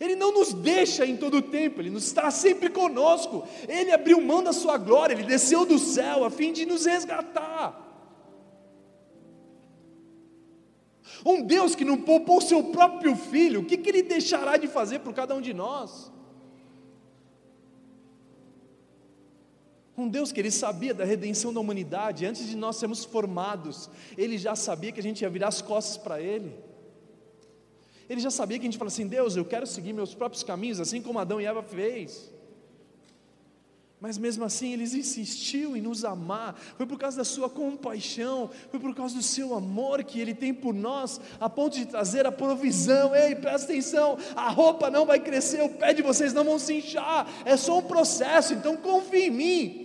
[0.00, 3.46] Ele não nos deixa em todo o tempo, Ele está sempre conosco.
[3.68, 7.82] Ele abriu mão da sua glória, Ele desceu do céu a fim de nos resgatar.
[11.24, 14.98] Um Deus que não poupou seu próprio filho, o que, que Ele deixará de fazer
[15.00, 16.12] por cada um de nós?
[19.96, 24.36] Um Deus que Ele sabia da redenção da humanidade, antes de nós sermos formados, Ele
[24.36, 26.52] já sabia que a gente ia virar as costas para Ele.
[28.08, 30.80] Ele já sabia que a gente fala assim: Deus, eu quero seguir meus próprios caminhos,
[30.80, 32.32] assim como Adão e Eva fez.
[34.04, 38.78] Mas mesmo assim, ele insistiu em nos amar, foi por causa da sua compaixão, foi
[38.78, 42.30] por causa do seu amor que ele tem por nós, a ponto de trazer a
[42.30, 43.14] provisão.
[43.16, 46.74] Ei, presta atenção, a roupa não vai crescer, o pé de vocês não vão se
[46.74, 49.84] inchar, é só um processo, então confie em mim.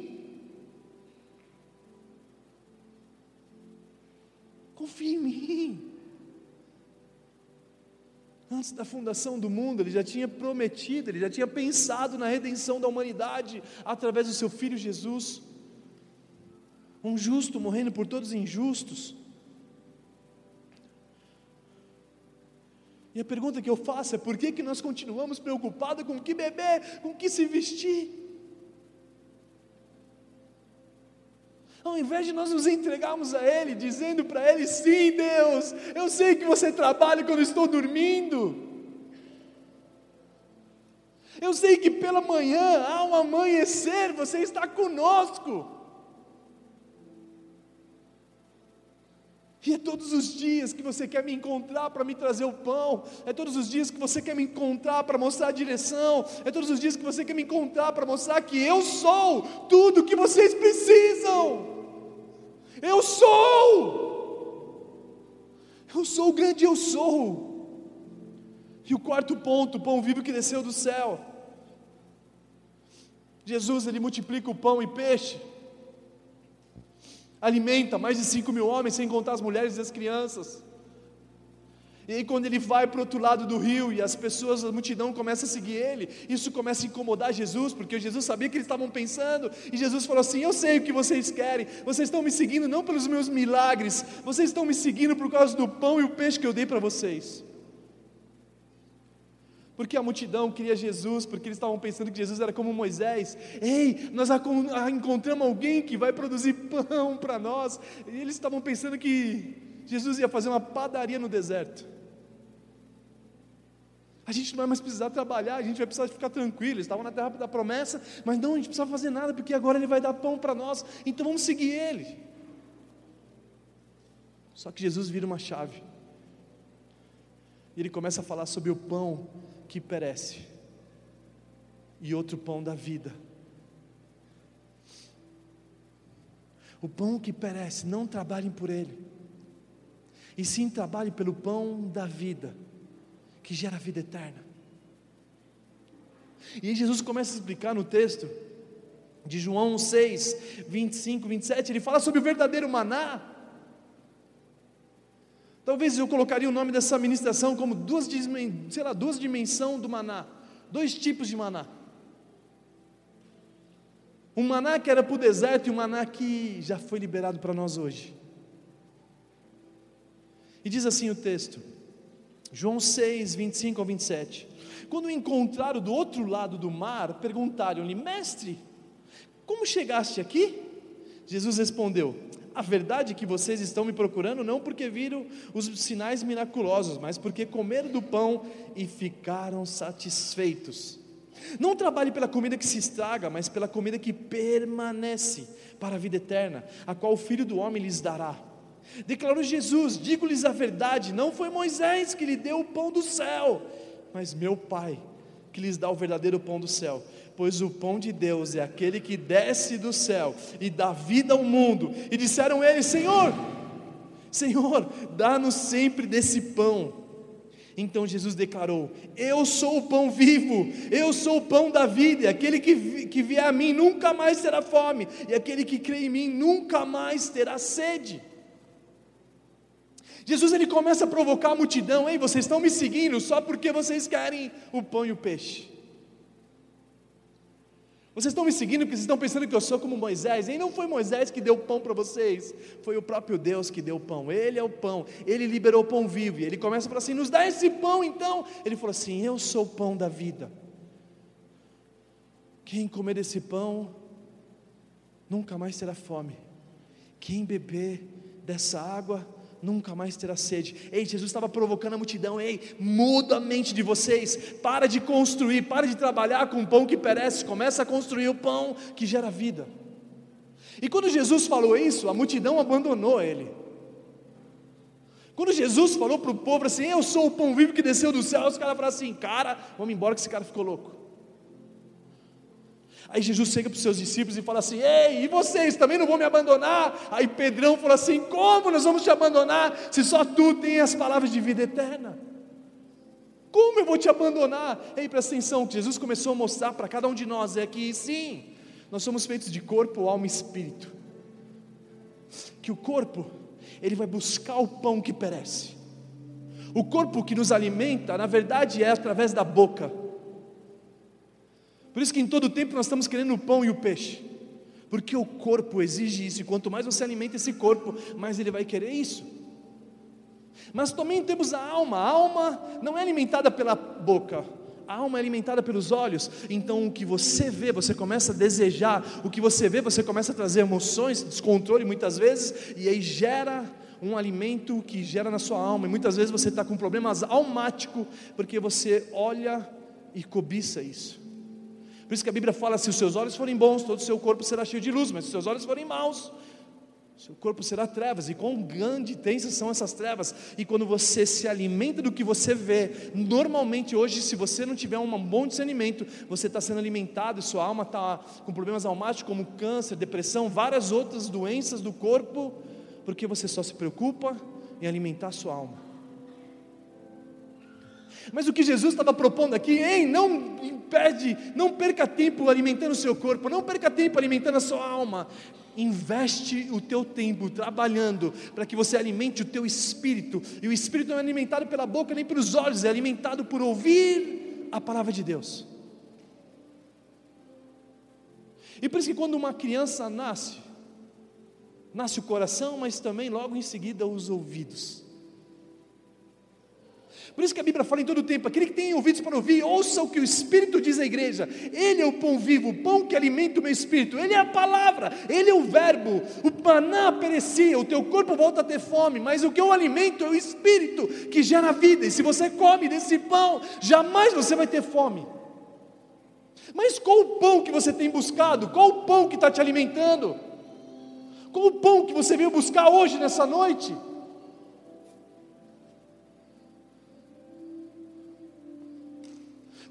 [4.76, 5.89] Confie em mim.
[8.52, 12.82] Antes da fundação do mundo, ele já tinha prometido, ele já tinha pensado na redenção
[12.82, 15.42] da humanidade através do seu filho Jesus.
[17.04, 19.16] Um justo morrendo por todos os injustos.
[23.14, 26.22] E a pergunta que eu faço é: por que, que nós continuamos preocupados com o
[26.22, 28.29] que beber, com o que se vestir?
[31.90, 36.36] Ao invés de nós nos entregarmos a Ele, dizendo para Ele: sim, Deus, eu sei
[36.36, 38.68] que você trabalha quando estou dormindo.
[41.42, 45.78] Eu sei que pela manhã, ao amanhecer, você está conosco.
[49.66, 53.04] E é todos os dias que você quer me encontrar para me trazer o pão,
[53.26, 56.70] é todos os dias que você quer me encontrar para mostrar a direção, é todos
[56.70, 60.16] os dias que você quer me encontrar para mostrar que eu sou tudo o que
[60.16, 61.79] vocês precisam.
[62.82, 64.08] Eu sou!
[65.94, 67.48] Eu sou o grande eu sou.
[68.86, 71.20] E o quarto ponto, o pão vivo que desceu do céu.
[73.46, 75.40] Jesus ele multiplica o pão e peixe
[77.42, 80.64] alimenta mais de 5 mil homens, sem contar as mulheres e as crianças.
[82.10, 84.72] E aí, quando ele vai para o outro lado do rio e as pessoas, a
[84.72, 88.66] multidão começa a seguir ele, isso começa a incomodar Jesus, porque Jesus sabia que eles
[88.66, 92.32] estavam pensando, e Jesus falou assim: Eu sei o que vocês querem, vocês estão me
[92.32, 96.10] seguindo não pelos meus milagres, vocês estão me seguindo por causa do pão e o
[96.10, 97.46] peixe que eu dei para vocês.
[99.78, 103.38] Porque a multidão queria Jesus, porque eles estavam pensando que Jesus era como Moisés.
[103.62, 104.30] Ei, nós
[104.92, 107.80] encontramos alguém que vai produzir pão para nós.
[108.08, 109.54] E eles estavam pensando que
[109.86, 111.99] Jesus ia fazer uma padaria no deserto.
[114.30, 116.76] A gente não vai mais precisar trabalhar, a gente vai precisar ficar tranquilo.
[116.76, 119.80] Eles estavam na terra da promessa, mas não, a gente precisa fazer nada, porque agora
[119.80, 122.06] Ele vai dar pão para nós, então vamos seguir Ele.
[124.54, 125.84] Só que Jesus vira uma chave,
[127.76, 129.28] e Ele começa a falar sobre o pão
[129.68, 130.46] que perece
[132.00, 133.12] e outro pão da vida.
[136.80, 138.96] O pão que perece, não trabalhem por ele,
[140.38, 142.56] e sim trabalhem pelo pão da vida
[143.50, 144.46] que gera vida eterna.
[146.62, 148.30] E aí Jesus começa a explicar no texto
[149.26, 153.20] de João 6, 25, 27, ele fala sobre o verdadeiro maná.
[155.66, 158.08] Talvez eu colocaria o nome dessa ministração como duas,
[158.70, 160.28] sei lá, duas dimensões do maná,
[160.72, 161.66] dois tipos de maná.
[164.38, 167.52] Um maná que era para o deserto e um maná que já foi liberado para
[167.52, 168.16] nós hoje.
[170.64, 171.79] E diz assim o texto:
[172.52, 174.48] João 6, 25 ao 27.
[174.90, 178.60] Quando o encontraram do outro lado do mar, perguntaram-lhe: Mestre,
[179.46, 180.62] como chegaste aqui?
[181.28, 182.16] Jesus respondeu:
[182.56, 187.18] A verdade é que vocês estão me procurando não porque viram os sinais miraculosos, mas
[187.18, 190.98] porque comeram do pão e ficaram satisfeitos.
[191.60, 195.48] Não trabalhe pela comida que se estraga, mas pela comida que permanece
[195.80, 198.49] para a vida eterna, a qual o Filho do Homem lhes dará
[199.06, 203.62] Declarou Jesus: Digo-lhes a verdade, não foi Moisés que lhe deu o pão do céu,
[204.14, 205.00] mas meu Pai
[205.52, 207.04] que lhes dá o verdadeiro pão do céu.
[207.36, 211.44] Pois o pão de Deus é aquele que desce do céu e dá vida ao
[211.44, 211.94] mundo.
[212.12, 213.34] E disseram eles: Senhor,
[214.32, 216.94] Senhor, dá-nos sempre desse pão.
[217.78, 222.60] Então Jesus declarou: Eu sou o pão vivo, eu sou o pão da vida, aquele
[222.60, 226.28] que, que vier a mim nunca mais terá fome, e aquele que crê em mim
[226.28, 228.22] nunca mais terá sede.
[230.30, 234.06] Jesus ele começa a provocar a multidão, ei, vocês estão me seguindo só porque vocês
[234.06, 235.68] querem o pão e o peixe.
[238.14, 240.72] Vocês estão me seguindo porque vocês estão pensando que eu sou como Moisés, e não
[240.72, 244.00] foi Moisés que deu o pão para vocês, foi o próprio Deus que deu o
[244.00, 247.00] pão, Ele é o pão, Ele liberou o pão vivo, e Ele começa a falar
[247.00, 248.46] assim: nos dá esse pão então.
[248.64, 250.52] Ele falou assim: eu sou o pão da vida.
[252.64, 253.96] Quem comer desse pão,
[255.28, 256.38] nunca mais terá fome,
[257.20, 258.04] quem beber
[258.46, 259.28] dessa água,
[259.62, 260.90] nunca mais terá sede.
[260.92, 265.64] Ei, Jesus estava provocando a multidão, ei, muda a mente de vocês, para de construir,
[265.64, 269.68] para de trabalhar com pão que perece, começa a construir o pão que gera vida.
[270.82, 273.52] E quando Jesus falou isso, a multidão abandonou ele.
[275.36, 278.22] Quando Jesus falou para o povo assim, eu sou o pão vivo que desceu do
[278.22, 281.00] céu, os caras falaram assim, cara, vamos embora que esse cara ficou louco.
[283.12, 286.06] Aí Jesus chega para os seus discípulos e fala assim: Ei, e vocês também não
[286.06, 287.08] vão me abandonar?
[287.10, 291.32] Aí Pedrão fala assim: Como nós vamos te abandonar se só tu tens as palavras
[291.32, 292.20] de vida eterna?
[293.52, 294.80] Como eu vou te abandonar?
[294.96, 297.94] Ei, presta atenção, que Jesus começou a mostrar para cada um de nós é que
[297.96, 298.54] sim,
[298.92, 300.92] nós somos feitos de corpo, alma e espírito.
[302.62, 303.26] Que o corpo,
[303.82, 305.76] ele vai buscar o pão que perece.
[306.76, 309.92] O corpo que nos alimenta, na verdade, é através da boca.
[311.94, 314.24] Por isso que em todo tempo nós estamos querendo o pão e o peixe.
[314.90, 318.66] Porque o corpo exige isso, e quanto mais você alimenta esse corpo, mais ele vai
[318.66, 319.24] querer isso.
[320.74, 321.98] Mas também temos a alma.
[321.98, 324.44] A alma não é alimentada pela boca,
[324.88, 326.30] a alma é alimentada pelos olhos.
[326.50, 330.32] Então o que você vê, você começa a desejar, o que você vê, você começa
[330.32, 333.64] a trazer emoções, descontrole muitas vezes, e aí gera
[334.02, 335.86] um alimento que gera na sua alma.
[335.86, 339.68] E muitas vezes você está com problemas almáticos, porque você olha
[340.16, 341.20] e cobiça isso.
[342.10, 344.18] Por isso que a Bíblia fala: se os seus olhos forem bons, todo o seu
[344.18, 346.32] corpo será cheio de luz, mas se os seus olhos forem maus,
[347.16, 350.34] seu corpo será trevas, e quão grande tensas são essas trevas.
[350.58, 354.98] E quando você se alimenta do que você vê, normalmente hoje, se você não tiver
[354.98, 359.46] um bom discernimento, você está sendo alimentado e sua alma está com problemas almáticos como
[359.58, 362.54] câncer, depressão, várias outras doenças do corpo,
[363.06, 364.36] porque você só se preocupa
[364.82, 365.89] em alimentar sua alma.
[368.32, 372.96] Mas o que Jesus estava propondo aqui, ei, não impede, não perca tempo alimentando o
[372.96, 375.28] seu corpo, não perca tempo alimentando a sua alma.
[375.78, 381.10] investe o teu tempo trabalhando para que você alimente o teu espírito, e o espírito
[381.10, 385.24] não é alimentado pela boca nem pelos olhos, é alimentado por ouvir a palavra de
[385.24, 385.66] Deus.
[388.82, 390.58] E por isso que quando uma criança nasce,
[391.94, 395.09] nasce o coração, mas também logo em seguida os ouvidos.
[397.40, 399.64] Por isso que a Bíblia fala em todo tempo: aquele que tem ouvidos para ouvir,
[399.64, 401.48] ouça o que o Espírito diz à igreja.
[401.72, 404.20] Ele é o pão vivo, o pão que alimenta o meu espírito.
[404.20, 406.22] Ele é a palavra, ele é o verbo.
[406.44, 410.26] O maná perecia, o teu corpo volta a ter fome, mas o que eu alimento
[410.26, 412.06] é o Espírito que gera vida.
[412.06, 415.26] E se você come desse pão, jamais você vai ter fome.
[416.74, 418.68] Mas qual o pão que você tem buscado?
[418.68, 420.36] Qual o pão que está te alimentando?
[421.54, 423.96] Qual o pão que você veio buscar hoje, nessa noite?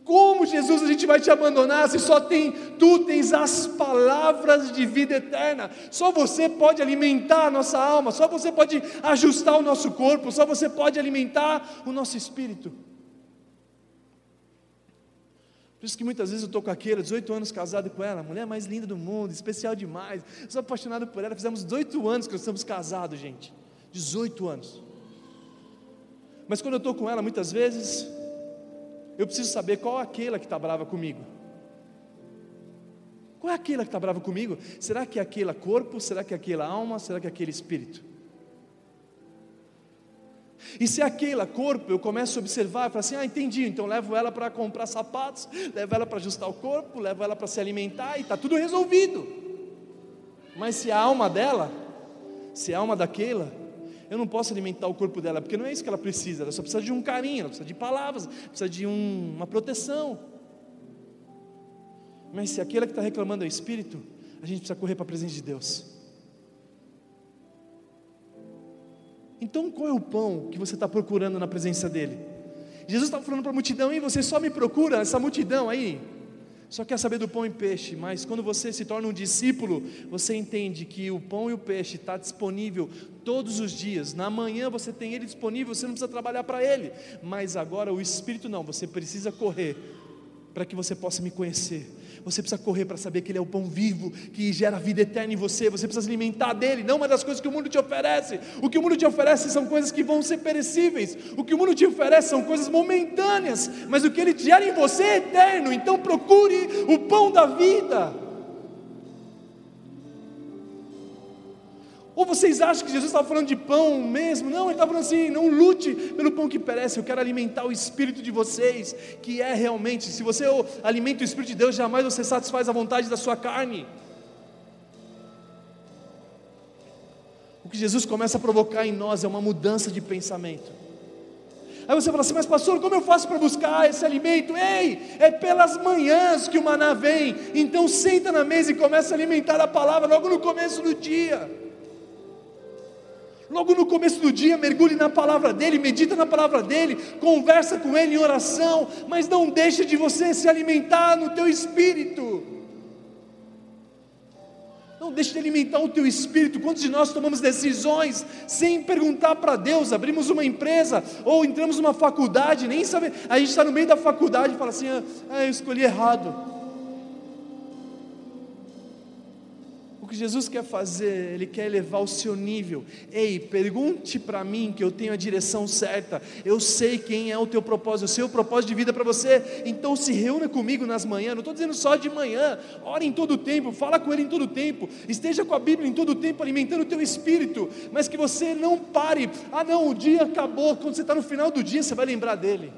[0.08, 4.86] Como Jesus a gente vai te abandonar se só tem tu tens as palavras de
[4.86, 5.70] vida eterna?
[5.90, 10.46] Só você pode alimentar a nossa alma, só você pode ajustar o nosso corpo, só
[10.46, 12.72] você pode alimentar o nosso espírito.
[15.78, 18.24] Por isso que muitas vezes eu estou com aquela, 18 anos casado com ela, a
[18.24, 20.24] mulher mais linda do mundo, especial demais.
[20.48, 23.52] Sou apaixonado por ela, fizemos 18 anos que nós estamos casados, gente.
[23.92, 24.82] 18 anos.
[26.48, 28.06] Mas quando eu estou com ela, muitas vezes,
[29.18, 31.20] eu preciso saber qual é aquela que está brava comigo.
[33.40, 34.56] Qual é aquela que está brava comigo?
[34.78, 36.00] Será que é aquele corpo?
[36.00, 36.98] Será que é aquela alma?
[36.98, 38.04] Será que é aquele espírito?
[40.78, 44.14] E se aquela corpo, eu começo a observar e falo assim: ah, entendi, então levo
[44.14, 48.18] ela para comprar sapatos, levo ela para ajustar o corpo, levo ela para se alimentar
[48.18, 49.26] e está tudo resolvido.
[50.56, 51.70] Mas se a alma dela,
[52.54, 53.52] se a alma daquela,
[54.10, 56.52] eu não posso alimentar o corpo dela, porque não é isso que ela precisa, ela
[56.52, 60.18] só precisa de um carinho, ela precisa de palavras, precisa de um, uma proteção.
[62.32, 63.98] Mas se aquela que está reclamando é o espírito,
[64.42, 65.84] a gente precisa correr para a presença de Deus.
[69.40, 72.18] Então qual é o pão que você está procurando na presença dEle?
[72.86, 76.00] Jesus estava falando para a multidão, e você só me procura, essa multidão aí,
[76.68, 80.34] só quer saber do pão e peixe, mas quando você se torna um discípulo, você
[80.34, 82.90] entende que o pão e o peixe está disponível
[83.24, 84.12] todos os dias.
[84.12, 86.92] Na manhã você tem ele disponível, você não precisa trabalhar para ele,
[87.22, 89.97] mas agora o Espírito não, você precisa correr
[90.58, 91.86] para que você possa me conhecer.
[92.24, 95.32] Você precisa correr para saber que Ele é o pão vivo que gera vida eterna
[95.32, 95.70] em você.
[95.70, 98.40] Você precisa se alimentar dele, não uma das coisas que o mundo te oferece.
[98.60, 101.16] O que o mundo te oferece são coisas que vão ser perecíveis.
[101.36, 103.70] O que o mundo te oferece são coisas momentâneas.
[103.88, 105.72] Mas o que Ele gera em você é eterno.
[105.72, 108.12] Então procure o pão da vida.
[112.18, 114.50] Ou vocês acham que Jesus estava falando de pão mesmo?
[114.50, 117.70] Não, ele estava falando assim: não lute pelo pão que perece, eu quero alimentar o
[117.70, 118.92] espírito de vocês,
[119.22, 120.44] que é realmente, se você
[120.82, 123.86] alimenta o espírito de Deus, jamais você satisfaz a vontade da sua carne.
[127.64, 130.72] O que Jesus começa a provocar em nós é uma mudança de pensamento.
[131.86, 134.56] Aí você fala assim, mas pastor, como eu faço para buscar esse alimento?
[134.56, 137.36] Ei, é pelas manhãs que o maná vem.
[137.54, 141.67] Então senta na mesa e começa a alimentar a palavra logo no começo do dia.
[143.50, 147.96] Logo no começo do dia, mergulhe na palavra dele, medita na palavra dele, conversa com
[147.96, 152.58] ele em oração, mas não deixe de você se alimentar no teu espírito.
[155.00, 156.60] Não deixe de alimentar o teu espírito.
[156.60, 159.92] Quantos de nós tomamos decisões sem perguntar para Deus?
[159.92, 163.12] Abrimos uma empresa ou entramos numa faculdade, nem sabe.
[163.28, 164.88] A gente está no meio da faculdade e fala assim:
[165.30, 166.57] ah, eu escolhi errado.
[170.08, 172.84] Que Jesus quer fazer, Ele quer elevar o seu nível.
[173.12, 176.20] Ei, pergunte para mim que eu tenho a direção certa.
[176.44, 179.62] Eu sei quem é o teu propósito, o propósito de vida para você.
[179.64, 181.34] Então se reúna comigo nas manhãs.
[181.34, 182.58] Não estou dizendo só de manhã.
[182.82, 184.88] Ore em todo o tempo, fala com Ele em todo o tempo.
[185.08, 187.68] Esteja com a Bíblia em todo o tempo, alimentando o teu espírito.
[187.92, 189.30] Mas que você não pare.
[189.52, 190.76] Ah, não, o dia acabou.
[190.76, 192.72] Quando você está no final do dia, você vai lembrar dele.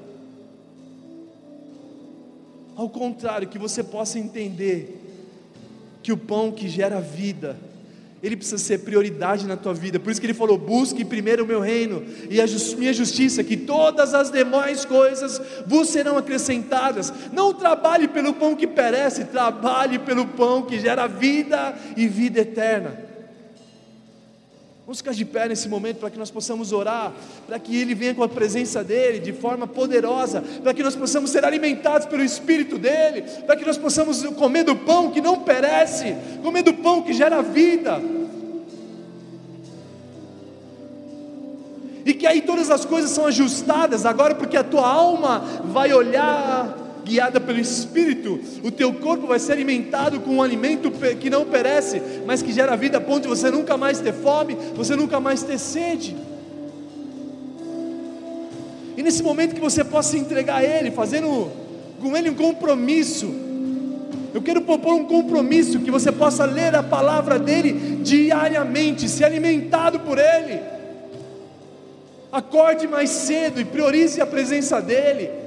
[2.75, 5.00] Ao contrário, que você possa entender
[6.01, 7.57] que o pão que gera vida,
[8.23, 9.99] ele precisa ser prioridade na tua vida.
[9.99, 12.45] Por isso que ele falou: busque primeiro o meu reino e a
[12.77, 17.11] minha justiça, que todas as demais coisas vos serão acrescentadas.
[17.31, 23.10] Não trabalhe pelo pão que perece, trabalhe pelo pão que gera vida e vida eterna.
[24.91, 27.13] Vamos ficar de pé nesse momento para que nós possamos orar,
[27.47, 31.29] para que Ele venha com a presença dEle de forma poderosa, para que nós possamos
[31.29, 36.13] ser alimentados pelo Espírito dEle, para que nós possamos comer do pão que não perece,
[36.43, 38.01] comer do pão que gera vida.
[42.05, 46.80] E que aí todas as coisas são ajustadas agora, porque a tua alma vai olhar
[47.03, 52.01] guiada pelo Espírito, o teu corpo vai ser alimentado com um alimento que não perece,
[52.25, 55.43] mas que gera vida a ponto de você nunca mais ter fome, você nunca mais
[55.43, 56.15] ter sede.
[58.95, 61.49] E nesse momento que você possa entregar a Ele, fazendo
[61.99, 63.33] com Ele um compromisso,
[64.33, 69.99] eu quero propor um compromisso que você possa ler a palavra dele diariamente, ser alimentado
[69.99, 70.59] por Ele.
[72.31, 75.40] Acorde mais cedo e priorize a presença dEle.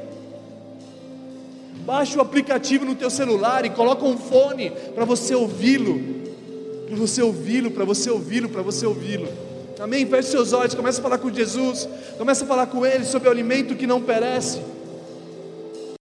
[1.85, 6.01] Baixe o aplicativo no teu celular e coloca um fone para você ouvi-lo,
[6.87, 9.29] para você ouvi-lo, para você ouvi-lo, para você ouvi-lo.
[9.79, 10.07] Amém?
[10.07, 13.31] Feche seus olhos, comece a falar com Jesus, comece a falar com Ele sobre o
[13.31, 14.61] alimento que não perece.